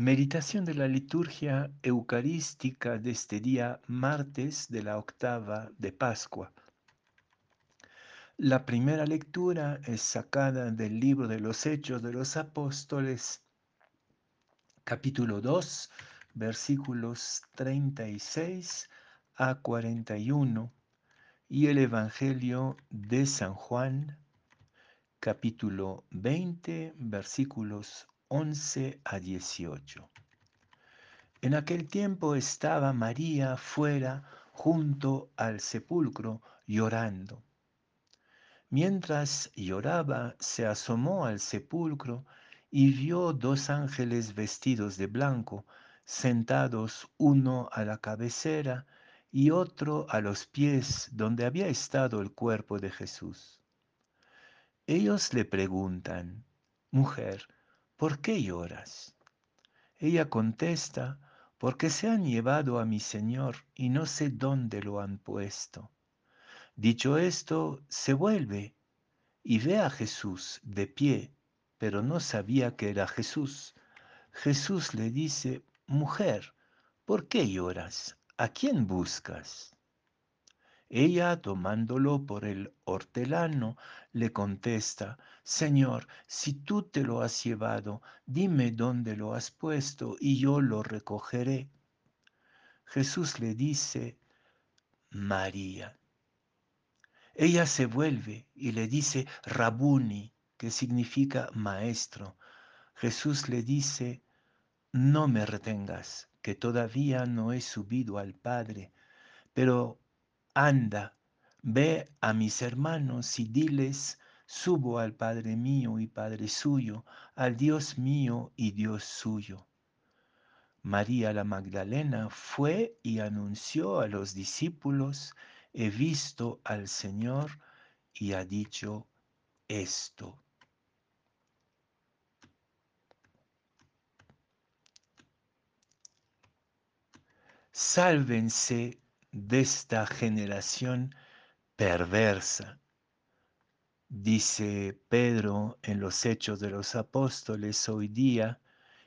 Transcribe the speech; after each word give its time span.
Meditación 0.00 0.64
de 0.64 0.72
la 0.72 0.88
liturgia 0.88 1.70
eucarística 1.82 2.96
de 2.96 3.10
este 3.10 3.38
día 3.38 3.82
martes 3.86 4.70
de 4.70 4.82
la 4.82 4.96
octava 4.96 5.70
de 5.76 5.92
Pascua. 5.92 6.54
La 8.38 8.64
primera 8.64 9.04
lectura 9.04 9.78
es 9.84 10.00
sacada 10.00 10.70
del 10.70 10.98
libro 10.98 11.28
de 11.28 11.38
los 11.38 11.66
Hechos 11.66 12.02
de 12.02 12.14
los 12.14 12.38
Apóstoles, 12.38 13.42
capítulo 14.84 15.42
2, 15.42 15.90
versículos 16.32 17.42
36 17.56 18.88
a 19.34 19.56
41, 19.56 20.72
y 21.50 21.66
el 21.66 21.76
Evangelio 21.76 22.78
de 22.88 23.26
San 23.26 23.52
Juan, 23.52 24.16
capítulo 25.20 26.04
20, 26.10 26.94
versículos 26.96 28.06
11 28.32 29.00
a 29.02 29.18
18. 29.18 30.08
En 31.42 31.54
aquel 31.56 31.88
tiempo 31.88 32.36
estaba 32.36 32.92
María 32.92 33.56
fuera 33.56 34.22
junto 34.52 35.32
al 35.36 35.58
sepulcro 35.58 36.40
llorando. 36.64 37.42
Mientras 38.68 39.50
lloraba, 39.56 40.36
se 40.38 40.64
asomó 40.64 41.26
al 41.26 41.40
sepulcro 41.40 42.24
y 42.70 42.92
vio 42.92 43.32
dos 43.32 43.68
ángeles 43.68 44.32
vestidos 44.32 44.96
de 44.96 45.08
blanco, 45.08 45.66
sentados 46.04 47.08
uno 47.16 47.68
a 47.72 47.84
la 47.84 47.98
cabecera 47.98 48.86
y 49.32 49.50
otro 49.50 50.06
a 50.08 50.20
los 50.20 50.46
pies 50.46 51.08
donde 51.10 51.46
había 51.46 51.66
estado 51.66 52.20
el 52.20 52.30
cuerpo 52.30 52.78
de 52.78 52.92
Jesús. 52.92 53.60
Ellos 54.86 55.34
le 55.34 55.44
preguntan, 55.44 56.44
Mujer, 56.92 57.48
¿por 58.00 58.22
qué 58.22 58.42
lloras? 58.42 59.14
Ella 59.98 60.30
contesta, 60.30 61.18
porque 61.58 61.90
se 61.90 62.08
han 62.08 62.24
llevado 62.24 62.78
a 62.78 62.86
mi 62.86 62.98
Señor 62.98 63.56
y 63.74 63.90
no 63.90 64.06
sé 64.06 64.30
dónde 64.30 64.82
lo 64.82 65.02
han 65.02 65.18
puesto. 65.18 65.90
Dicho 66.76 67.18
esto, 67.18 67.84
se 67.90 68.14
vuelve 68.14 68.74
y 69.42 69.58
ve 69.58 69.80
a 69.80 69.90
Jesús 69.90 70.60
de 70.62 70.86
pie, 70.86 71.34
pero 71.76 72.00
no 72.00 72.20
sabía 72.20 72.74
que 72.74 72.88
era 72.88 73.06
Jesús. 73.06 73.74
Jesús 74.32 74.94
le 74.94 75.10
dice, 75.10 75.62
Mujer, 75.86 76.54
¿por 77.04 77.28
qué 77.28 77.50
lloras? 77.50 78.16
¿A 78.38 78.48
quién 78.48 78.86
buscas? 78.86 79.76
Ella, 80.92 81.40
tomándolo 81.40 82.26
por 82.26 82.44
el 82.44 82.74
hortelano, 82.82 83.76
le 84.12 84.32
contesta, 84.32 85.18
Señor, 85.44 86.08
si 86.26 86.52
tú 86.52 86.82
te 86.82 87.04
lo 87.04 87.22
has 87.22 87.44
llevado, 87.44 88.02
dime 88.26 88.72
dónde 88.72 89.16
lo 89.16 89.34
has 89.34 89.52
puesto 89.52 90.16
y 90.18 90.40
yo 90.40 90.60
lo 90.60 90.82
recogeré. 90.82 91.70
Jesús 92.86 93.38
le 93.38 93.54
dice, 93.54 94.18
María. 95.10 95.96
Ella 97.36 97.66
se 97.66 97.86
vuelve 97.86 98.48
y 98.52 98.72
le 98.72 98.88
dice, 98.88 99.28
Rabuni, 99.44 100.34
que 100.56 100.72
significa 100.72 101.50
maestro. 101.54 102.36
Jesús 102.96 103.48
le 103.48 103.62
dice, 103.62 104.24
no 104.90 105.28
me 105.28 105.46
retengas, 105.46 106.28
que 106.42 106.56
todavía 106.56 107.26
no 107.26 107.52
he 107.52 107.60
subido 107.60 108.18
al 108.18 108.34
Padre, 108.34 108.92
pero 109.52 109.99
Anda, 110.54 111.16
ve 111.62 112.08
a 112.20 112.32
mis 112.32 112.60
hermanos 112.62 113.38
y 113.38 113.44
diles, 113.44 114.18
subo 114.46 114.98
al 114.98 115.14
Padre 115.14 115.56
mío 115.56 116.00
y 116.00 116.08
Padre 116.08 116.48
suyo, 116.48 117.04
al 117.36 117.56
Dios 117.56 117.98
mío 117.98 118.52
y 118.56 118.72
Dios 118.72 119.04
suyo. 119.04 119.68
María 120.82 121.32
la 121.32 121.44
Magdalena 121.44 122.30
fue 122.30 122.98
y 123.02 123.20
anunció 123.20 124.00
a 124.00 124.08
los 124.08 124.34
discípulos, 124.34 125.34
he 125.72 125.88
visto 125.88 126.60
al 126.64 126.88
Señor 126.88 127.50
y 128.12 128.32
ha 128.32 128.44
dicho 128.44 129.06
esto. 129.68 130.42
Sálvense 137.70 139.00
de 139.32 139.60
esta 139.60 140.06
generación 140.06 141.14
perversa. 141.76 142.80
Dice 144.08 145.00
Pedro 145.08 145.78
en 145.82 146.00
los 146.00 146.26
Hechos 146.26 146.58
de 146.60 146.70
los 146.70 146.94
Apóstoles 146.96 147.88
hoy 147.88 148.08
día, 148.08 148.60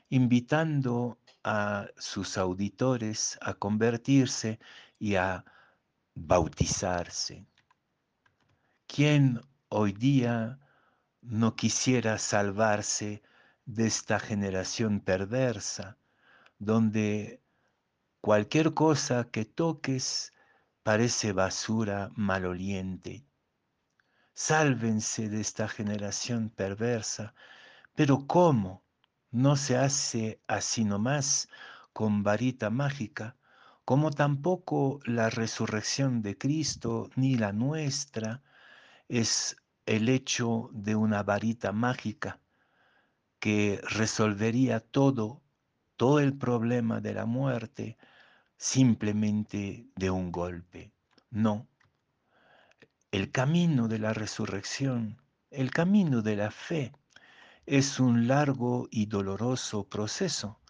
invitando 0.08 1.18
a 1.42 1.88
sus 1.96 2.38
auditores 2.38 3.38
a 3.42 3.54
convertirse 3.54 4.58
y 4.98 5.16
a 5.16 5.44
bautizarse. 6.14 7.46
¿Quién 8.86 9.40
hoy 9.68 9.92
día 9.92 10.58
no 11.20 11.54
quisiera 11.54 12.18
salvarse 12.18 13.22
de 13.66 13.86
esta 13.86 14.18
generación 14.18 15.00
perversa, 15.00 15.98
donde 16.58 17.43
Cualquier 18.24 18.72
cosa 18.72 19.28
que 19.30 19.44
toques 19.44 20.32
parece 20.82 21.34
basura 21.34 22.10
maloliente. 22.16 23.26
Sálvense 24.32 25.28
de 25.28 25.42
esta 25.42 25.68
generación 25.68 26.48
perversa, 26.48 27.34
pero 27.94 28.26
¿cómo? 28.26 28.82
No 29.30 29.56
se 29.56 29.76
hace 29.76 30.40
así 30.46 30.86
nomás 30.86 31.50
con 31.92 32.22
varita 32.22 32.70
mágica, 32.70 33.36
como 33.84 34.10
tampoco 34.10 35.00
la 35.04 35.28
resurrección 35.28 36.22
de 36.22 36.38
Cristo 36.38 37.10
ni 37.16 37.36
la 37.36 37.52
nuestra 37.52 38.42
es 39.06 39.54
el 39.84 40.08
hecho 40.08 40.70
de 40.72 40.96
una 40.96 41.22
varita 41.24 41.72
mágica 41.72 42.40
que 43.38 43.82
resolvería 43.82 44.80
todo, 44.80 45.42
todo 45.98 46.20
el 46.20 46.34
problema 46.34 47.02
de 47.02 47.12
la 47.12 47.26
muerte, 47.26 47.98
simplemente 48.56 49.86
de 49.96 50.10
un 50.10 50.32
golpe. 50.32 50.92
No. 51.30 51.66
El 53.10 53.30
camino 53.30 53.88
de 53.88 53.98
la 53.98 54.12
resurrección, 54.12 55.20
el 55.50 55.70
camino 55.70 56.22
de 56.22 56.36
la 56.36 56.50
fe, 56.50 56.92
es 57.66 58.00
un 58.00 58.28
largo 58.28 58.88
y 58.90 59.06
doloroso 59.06 59.88
proceso, 59.88 60.60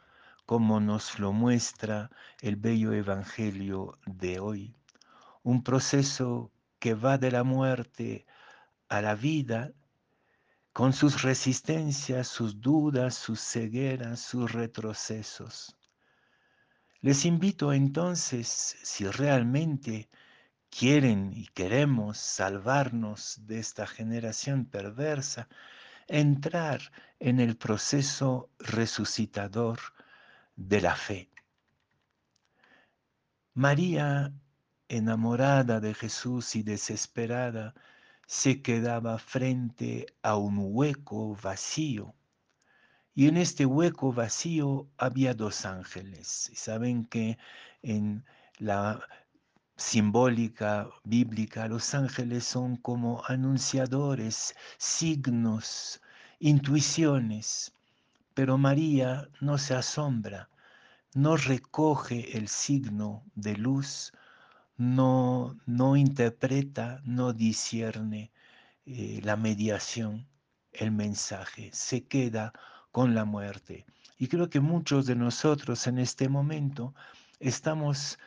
como 0.47 0.81
nos 0.81 1.19
lo 1.19 1.33
muestra 1.33 2.11
el 2.41 2.57
bello 2.57 2.93
Evangelio 2.93 3.99
de 4.07 4.39
hoy. 4.39 4.77
Un 5.43 5.63
proceso 5.63 6.53
que 6.79 6.95
va 6.95 7.19
de 7.19 7.31
la 7.31 7.45
muerte 7.45 8.27
a 8.89 9.01
la 9.01 9.15
vida, 9.15 9.73
con 10.73 10.93
sus 10.93 11.23
resistencias, 11.23 12.29
sus 12.29 12.61
dudas, 12.61 13.15
sus 13.15 13.41
cegueras, 13.41 14.21
sus 14.21 14.53
retrocesos. 14.53 15.77
Les 17.05 17.27
invito 17.27 17.71
entonces, 17.75 18.79
si 18.83 19.07
realmente 19.07 20.09
quieren 20.71 21.35
y 21.35 21.49
queremos 21.49 22.17
salvarnos 22.17 23.41
de 23.47 23.59
esta 23.59 23.87
generación 23.87 24.65
perversa, 24.65 25.47
entrar 26.09 26.81
en 27.21 27.41
el 27.41 27.59
proceso 27.59 28.49
resucitador 28.59 29.81
de 30.57 30.81
la 30.81 30.97
fe. 30.97 31.29
María, 33.53 34.33
enamorada 34.89 35.81
de 35.81 35.93
Jesús 35.93 36.57
y 36.57 36.63
desesperada, 36.63 37.75
se 38.27 38.63
quedaba 38.63 39.19
frente 39.19 40.07
a 40.23 40.39
un 40.39 40.57
hueco 40.59 41.37
vacío 41.37 42.15
y 43.15 43.29
en 43.29 43.37
este 43.37 43.65
hueco 43.65 44.13
vacío 44.13 44.89
había 44.99 45.35
dos 45.35 45.65
ángeles. 45.65 46.51
Saben 46.55 47.05
que 47.05 47.39
en 47.83 48.25
la 48.59 49.07
simbólica 49.77 50.89
bíblica 51.05 51.69
los 51.69 51.95
ángeles 51.95 52.45
son 52.45 52.77
como 52.77 53.23
anunciadores, 53.27 54.55
signos, 54.79 56.01
intuiciones. 56.41 57.73
Pero 58.35 58.59
María 58.59 59.29
no 59.41 59.59
se 59.59 59.75
asombra, 59.75 60.51
no 61.15 61.37
recoge 61.37 62.37
el 62.37 62.49
signo 62.49 63.23
de 63.37 63.57
luz, 63.57 64.13
no, 64.77 65.57
no 65.67 65.97
interpreta, 65.97 67.01
no 67.05 67.33
discierne 67.33 68.33
eh, 68.87 69.21
la 69.23 69.37
mediación, 69.37 70.27
el 70.73 70.91
mensaje, 70.91 71.71
se 71.73 72.05
queda 72.07 72.53
con 72.95 73.13
la 73.13 73.25
muerte. 73.25 73.87
Y 74.19 74.29
creo 74.29 74.49
que 74.49 74.61
muchos 74.61 75.05
de 75.07 75.17
nosotros 75.17 75.89
en 75.89 75.99
este 75.99 76.29
momento 76.29 76.95
estamos 77.41 78.21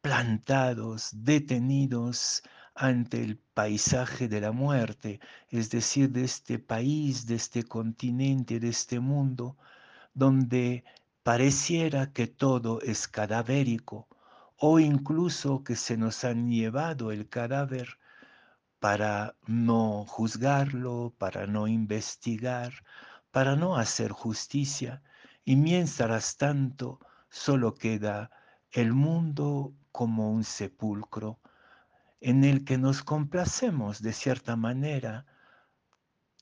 plantados, 0.00 1.10
detenidos 1.12 2.42
ante 2.74 3.22
el 3.22 3.38
paisaje 3.38 4.26
de 4.26 4.40
la 4.40 4.50
muerte, 4.50 5.20
es 5.48 5.70
decir, 5.70 6.10
de 6.10 6.24
este 6.24 6.58
país, 6.58 7.24
de 7.28 7.36
este 7.36 7.62
continente, 7.62 8.58
de 8.58 8.70
este 8.70 8.98
mundo, 8.98 9.56
donde 10.12 10.82
pareciera 11.22 12.12
que 12.12 12.26
todo 12.26 12.80
es 12.80 13.06
cadavérico 13.06 14.08
o 14.56 14.80
incluso 14.80 15.62
que 15.62 15.76
se 15.76 15.96
nos 15.96 16.24
han 16.24 16.50
llevado 16.50 17.12
el 17.12 17.28
cadáver 17.28 17.98
para 18.80 19.36
no 19.46 20.04
juzgarlo, 20.04 21.14
para 21.16 21.46
no 21.46 21.68
investigar, 21.68 22.72
para 23.30 23.56
no 23.56 23.76
hacer 23.76 24.12
justicia, 24.12 25.02
y 25.44 25.56
mientras 25.56 26.36
tanto 26.36 27.00
solo 27.28 27.74
queda 27.74 28.30
el 28.70 28.92
mundo 28.92 29.74
como 29.92 30.30
un 30.30 30.44
sepulcro 30.44 31.40
en 32.20 32.44
el 32.44 32.64
que 32.64 32.78
nos 32.78 33.02
complacemos 33.02 34.02
de 34.02 34.12
cierta 34.12 34.56
manera 34.56 35.26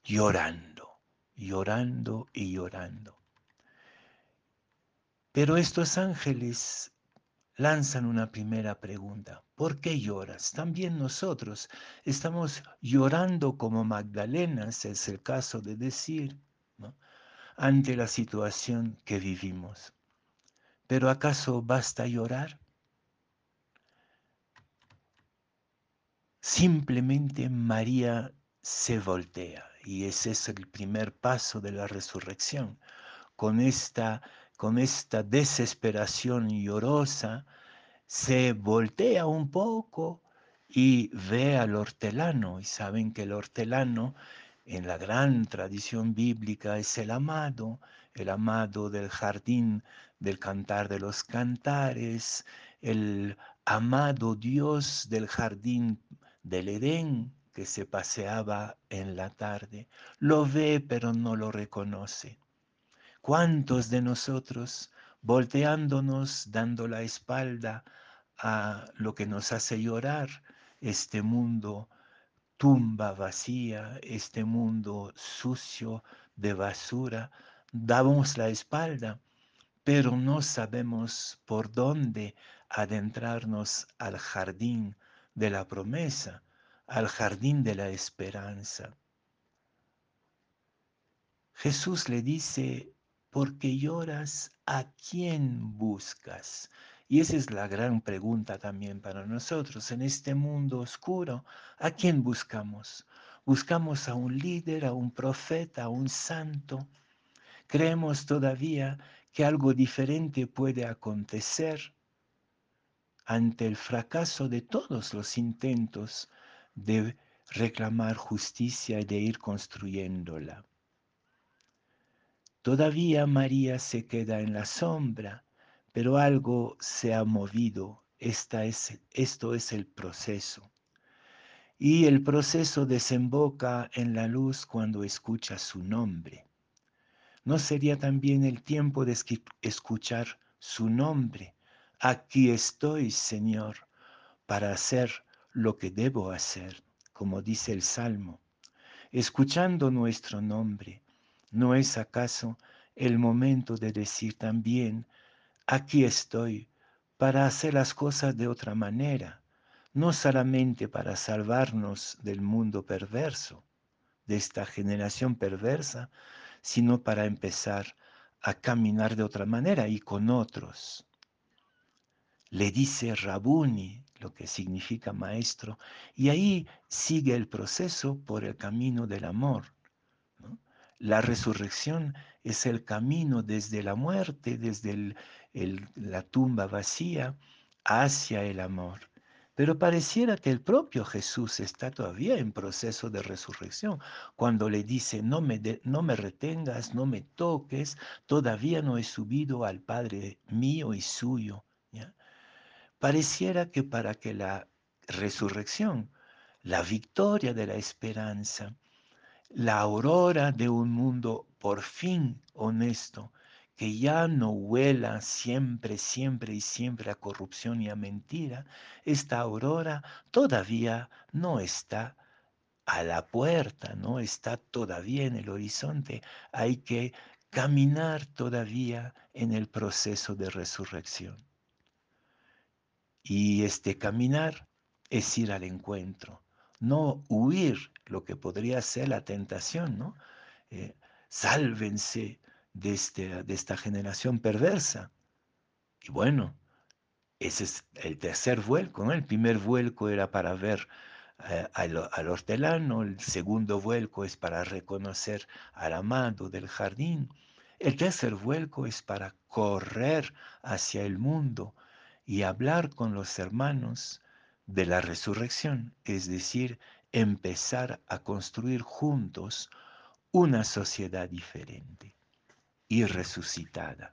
llorando, 0.03 1.01
llorando 1.35 2.27
y 2.33 2.53
llorando. 2.53 3.23
Pero 5.33 5.57
estos 5.57 5.99
ángeles 5.99 6.93
lanzan 7.57 8.07
una 8.07 8.31
primera 8.31 8.81
pregunta. 8.81 9.45
¿Por 9.55 9.81
qué 9.81 10.01
lloras? 10.01 10.53
También 10.53 10.99
nosotros 10.99 11.69
estamos 12.05 12.63
llorando 12.81 13.57
como 13.57 13.85
Magdalenas, 13.85 14.85
es 14.85 15.09
el 15.09 15.23
caso 15.23 15.61
de 15.61 15.77
decir, 15.77 16.41
ante 17.57 17.97
la 17.97 18.07
situación 18.07 19.01
que 19.05 19.19
vivimos. 19.19 19.93
Pero 20.87 21.11
¿acaso 21.11 21.61
basta 21.63 22.07
llorar? 22.07 22.59
Simplemente 26.41 27.51
María 27.51 28.33
se 28.63 28.99
voltea 28.99 29.69
y 29.85 30.05
ese 30.05 30.31
es 30.31 30.49
el 30.49 30.69
primer 30.69 31.15
paso 31.15 31.61
de 31.61 31.73
la 31.73 31.87
resurrección. 31.87 32.79
Con 33.37 33.61
esta, 33.61 34.23
con 34.57 34.79
esta 34.79 35.23
desesperación 35.23 36.49
llorosa, 36.49 37.45
se 38.07 38.53
voltea 38.53 39.27
un 39.27 39.51
poco 39.51 40.23
y 40.69 41.09
ve 41.31 41.57
al 41.57 41.75
hortelano 41.75 42.61
y 42.61 42.65
saben 42.65 43.13
que 43.13 43.23
el 43.23 43.33
hortelano 43.33 44.15
en 44.69 44.87
la 44.87 44.99
gran 44.99 45.47
tradición 45.47 46.15
bíblica 46.15 46.77
es 46.79 46.99
el 46.99 47.11
amado, 47.11 47.81
el 48.13 48.29
amado 48.29 48.91
del 48.91 49.09
jardín 49.09 49.83
del 50.21 50.39
cantar 50.39 50.89
de 50.89 51.01
los 51.01 51.25
cantares, 51.25 52.45
el 52.83 53.39
amado 53.65 54.35
Dios 54.35 55.09
del 55.09 55.27
jardín 55.27 56.03
del 56.43 56.69
Edén 56.69 57.33
que 57.55 57.65
se 57.65 57.87
paseaba 57.87 58.77
en 58.91 59.17
la 59.17 59.31
tarde. 59.31 59.89
Lo 60.19 60.45
ve 60.47 60.85
pero 60.87 61.15
no 61.15 61.35
lo 61.35 61.51
reconoce. 61.51 62.39
¿Cuántos 63.23 63.89
de 63.89 64.03
nosotros, 64.03 64.91
volteándonos, 65.23 66.51
dando 66.51 66.89
la 66.89 67.01
espalda 67.01 67.85
a 68.37 68.85
lo 68.97 69.15
que 69.15 69.27
nos 69.27 69.51
hace 69.53 69.81
llorar, 69.81 70.29
este 70.81 71.23
mundo 71.23 71.89
tumba 72.59 73.13
vacía, 73.13 73.99
este 74.03 74.45
mundo 74.45 75.13
sucio 75.17 76.03
de 76.37 76.53
basura, 76.55 77.31
damos 77.73 78.37
la 78.37 78.49
espalda, 78.49 79.21
pero 79.85 80.17
no 80.17 80.43
sabemos 80.43 81.41
por 81.47 81.71
dónde 81.71 82.35
adentrarnos 82.69 83.87
al 83.99 84.19
jardín 84.19 84.97
de 85.35 85.51
la 85.51 85.69
promesa, 85.69 86.43
al 86.87 87.07
jardín 87.07 87.63
de 87.63 87.77
la 87.77 87.89
esperanza. 87.91 88.97
Jesús 91.55 92.09
le 92.09 92.23
dice, 92.23 92.93
¿por 93.31 93.57
qué 93.59 93.79
lloras? 93.79 94.51
¿A 94.67 94.93
quién 95.09 95.79
buscas? 95.79 96.71
Y 97.11 97.21
esa 97.21 97.37
es 97.37 97.51
la 97.51 97.67
gran 97.67 98.03
pregunta 98.03 98.59
también 98.59 99.01
para 99.01 99.25
nosotros. 99.25 99.91
En 99.93 100.03
este 100.03 100.35
mundo 100.35 100.81
oscuro, 100.81 101.47
¿a 101.79 101.91
quién 101.91 102.23
buscamos? 102.23 103.07
¿Buscamos 103.47 104.11
a 104.11 104.15
un 104.15 104.37
líder, 104.37 104.85
a 104.85 104.93
un 104.93 105.11
profeta, 105.11 105.85
a 105.85 105.89
un 105.89 106.11
santo? 106.11 106.87
¿Creemos 107.67 108.27
todavía 108.27 108.99
que 109.33 109.47
algo 109.47 109.73
diferente 109.73 110.47
puede 110.47 110.85
acontecer 110.85 111.95
ante 113.25 113.67
el 113.67 113.77
fracaso 113.77 114.51
de 114.51 114.61
todos 114.61 115.15
los 115.15 115.39
intentos 115.39 116.29
de 116.75 117.17
reclamar 117.49 118.17
justicia 118.17 119.01
y 119.01 119.05
de 119.07 119.17
ir 119.17 119.39
construyéndola? 119.39 120.67
Todavía 122.61 123.27
María 123.27 123.79
se 123.79 124.07
queda 124.07 124.41
en 124.41 124.53
la 124.53 124.67
sombra 124.67 125.48
pero 125.99 126.17
algo 126.17 126.77
se 126.79 127.13
ha 127.13 127.25
movido. 127.25 128.05
Esta 128.21 128.65
es, 128.65 129.01
esto 129.11 129.53
es 129.53 129.73
el 129.73 129.85
proceso. 129.85 130.71
Y 131.77 132.05
el 132.05 132.23
proceso 132.23 132.87
desemboca 132.87 133.91
en 133.93 134.15
la 134.15 134.29
luz 134.29 134.65
cuando 134.65 135.03
escucha 135.03 135.59
su 135.59 135.83
nombre. 135.83 136.47
¿No 137.45 137.59
sería 137.59 137.99
también 137.99 138.45
el 138.45 138.63
tiempo 138.63 139.05
de 139.05 139.17
escuchar 139.61 140.39
su 140.61 140.89
nombre? 140.89 141.57
Aquí 141.99 142.51
estoy, 142.51 143.11
Señor, 143.11 143.79
para 144.47 144.71
hacer 144.71 145.11
lo 145.51 145.79
que 145.79 145.91
debo 145.91 146.31
hacer, 146.31 146.81
como 147.13 147.43
dice 147.43 147.73
el 147.73 147.83
Salmo. 147.83 148.41
Escuchando 149.11 149.91
nuestro 149.91 150.41
nombre, 150.41 151.03
¿no 151.51 151.75
es 151.75 151.99
acaso 151.99 152.57
el 152.95 153.19
momento 153.19 153.75
de 153.75 153.91
decir 153.91 154.39
también, 154.39 155.05
aquí 155.69 156.05
estoy 156.05 156.67
para 157.19 157.45
hacer 157.45 157.75
las 157.75 157.93
cosas 157.93 158.35
de 158.39 158.49
otra 158.49 158.75
manera, 158.75 159.43
no 159.93 160.15
solamente 160.15 160.89
para 160.89 161.15
salvarnos 161.15 162.17
del 162.23 162.41
mundo 162.41 162.87
perverso, 162.87 163.63
de 164.25 164.37
esta 164.37 164.65
generación 164.65 165.35
perversa, 165.35 166.09
sino 166.63 167.03
para 167.03 167.27
empezar 167.27 167.97
a 168.41 168.55
caminar 168.55 169.15
de 169.15 169.25
otra 169.25 169.45
manera 169.45 169.89
y 169.89 170.01
con 170.01 170.31
otros. 170.31 171.07
Le 172.49 172.71
dice 172.71 173.15
Rabuni, 173.15 174.03
lo 174.21 174.33
que 174.33 174.47
significa 174.47 175.13
maestro, 175.13 175.79
y 176.15 176.31
ahí 176.31 176.67
sigue 176.89 177.35
el 177.35 177.47
proceso 177.47 178.19
por 178.25 178.43
el 178.45 178.57
camino 178.57 179.07
del 179.07 179.27
amor. 179.27 179.75
La 180.99 181.21
resurrección 181.21 182.15
es 182.43 182.67
el 182.67 182.85
camino 182.85 183.43
desde 183.43 183.83
la 183.83 183.95
muerte, 183.95 184.59
desde 184.59 185.15
la 185.95 186.23
tumba 186.23 186.67
vacía, 186.67 187.37
hacia 187.85 188.43
el 188.43 188.61
amor. 188.61 189.09
Pero 189.55 189.79
pareciera 189.79 190.37
que 190.37 190.51
el 190.51 190.61
propio 190.61 191.05
Jesús 191.05 191.61
está 191.61 191.91
todavía 191.91 192.39
en 192.39 192.53
proceso 192.53 193.11
de 193.11 193.23
resurrección. 193.23 193.99
Cuando 194.37 194.71
le 194.71 194.85
dice, 194.85 195.23
no 195.23 195.41
me, 195.41 195.61
no 195.83 196.03
me 196.03 196.15
retengas, 196.15 196.95
no 196.95 197.07
me 197.07 197.23
toques, 197.23 197.97
todavía 198.27 198.83
no 198.83 198.99
he 198.99 199.05
subido 199.05 199.65
al 199.65 199.81
Padre 199.81 200.39
mío 200.49 200.95
y 200.95 201.01
suyo. 201.01 201.65
Pareciera 202.99 203.71
que 203.71 203.83
para 203.85 204.15
que 204.15 204.35
la 204.35 204.69
resurrección, 205.07 206.11
la 206.63 206.83
victoria 206.83 207.55
de 207.55 207.67
la 207.67 207.75
esperanza, 207.75 208.75
la 209.51 209.81
aurora 209.81 210.53
de 210.53 210.69
un 210.69 210.91
mundo 210.91 211.47
por 211.59 211.83
fin 211.83 212.43
honesto, 212.55 213.33
que 213.77 213.99
ya 213.99 214.29
no 214.29 214.51
huela 214.51 215.21
siempre, 215.21 215.99
siempre 215.99 216.55
y 216.55 216.61
siempre 216.61 217.11
a 217.11 217.15
corrupción 217.15 217.81
y 217.81 217.89
a 217.89 217.97
mentira, 217.97 218.67
esta 219.05 219.39
aurora 219.39 220.03
todavía 220.31 221.11
no 221.33 221.61
está 221.61 222.17
a 222.87 223.03
la 223.03 223.27
puerta, 223.27 223.95
no 223.95 224.19
está 224.19 224.57
todavía 224.57 225.27
en 225.27 225.37
el 225.37 225.49
horizonte. 225.51 226.23
Hay 226.53 226.79
que 226.79 227.13
caminar 227.51 228.27
todavía 228.27 229.15
en 229.35 229.53
el 229.53 229.69
proceso 229.69 230.35
de 230.35 230.51
resurrección. 230.51 231.47
Y 233.23 233.65
este 233.65 233.99
caminar 233.99 234.69
es 235.11 235.37
ir 235.39 235.53
al 235.53 235.65
encuentro, 235.65 236.43
no 236.81 237.25
huir 237.29 237.93
lo 238.07 238.25
que 238.25 238.37
podría 238.37 238.83
ser 238.83 239.09
la 239.09 239.25
tentación, 239.25 239.99
¿no? 239.99 240.15
Eh, 240.71 240.95
sálvense 241.29 242.41
de, 242.73 242.95
este, 242.95 243.43
de 243.43 243.55
esta 243.55 243.77
generación 243.77 244.39
perversa. 244.41 245.11
Y 246.03 246.11
bueno, 246.11 246.57
ese 247.39 247.65
es 247.65 247.85
el 247.95 248.19
tercer 248.19 248.61
vuelco, 248.61 249.05
¿no? 249.05 249.13
El 249.13 249.25
primer 249.25 249.59
vuelco 249.59 250.09
era 250.09 250.31
para 250.31 250.55
ver 250.55 250.89
eh, 251.49 251.69
al, 251.75 252.09
al, 252.13 252.29
hortelano, 252.29 253.03
el 253.03 253.21
segundo 253.21 253.81
vuelco 253.81 254.25
es 254.25 254.37
para 254.37 254.65
reconocer 254.65 255.47
al 255.73 255.93
amado 255.93 256.51
del 256.51 256.69
jardín, 256.69 257.29
el 257.79 257.97
tercer 257.97 258.35
vuelco 258.35 258.87
es 258.87 259.03
para 259.03 259.37
correr 259.47 260.35
hacia 260.63 261.05
el 261.05 261.19
mundo 261.19 261.77
y 262.27 262.43
hablar 262.43 262.91
con 262.91 263.15
los 263.15 263.39
hermanos 263.39 264.21
de 264.69 264.85
la 264.85 265.01
resurrección, 265.01 265.95
es 266.05 266.29
decir, 266.29 266.79
empezar 267.11 268.01
a 268.07 268.19
construir 268.19 268.83
juntos 268.83 269.71
una 270.31 270.63
sociedad 270.63 271.29
diferente 271.29 272.15
y 272.87 273.07
resucitada. 273.07 274.13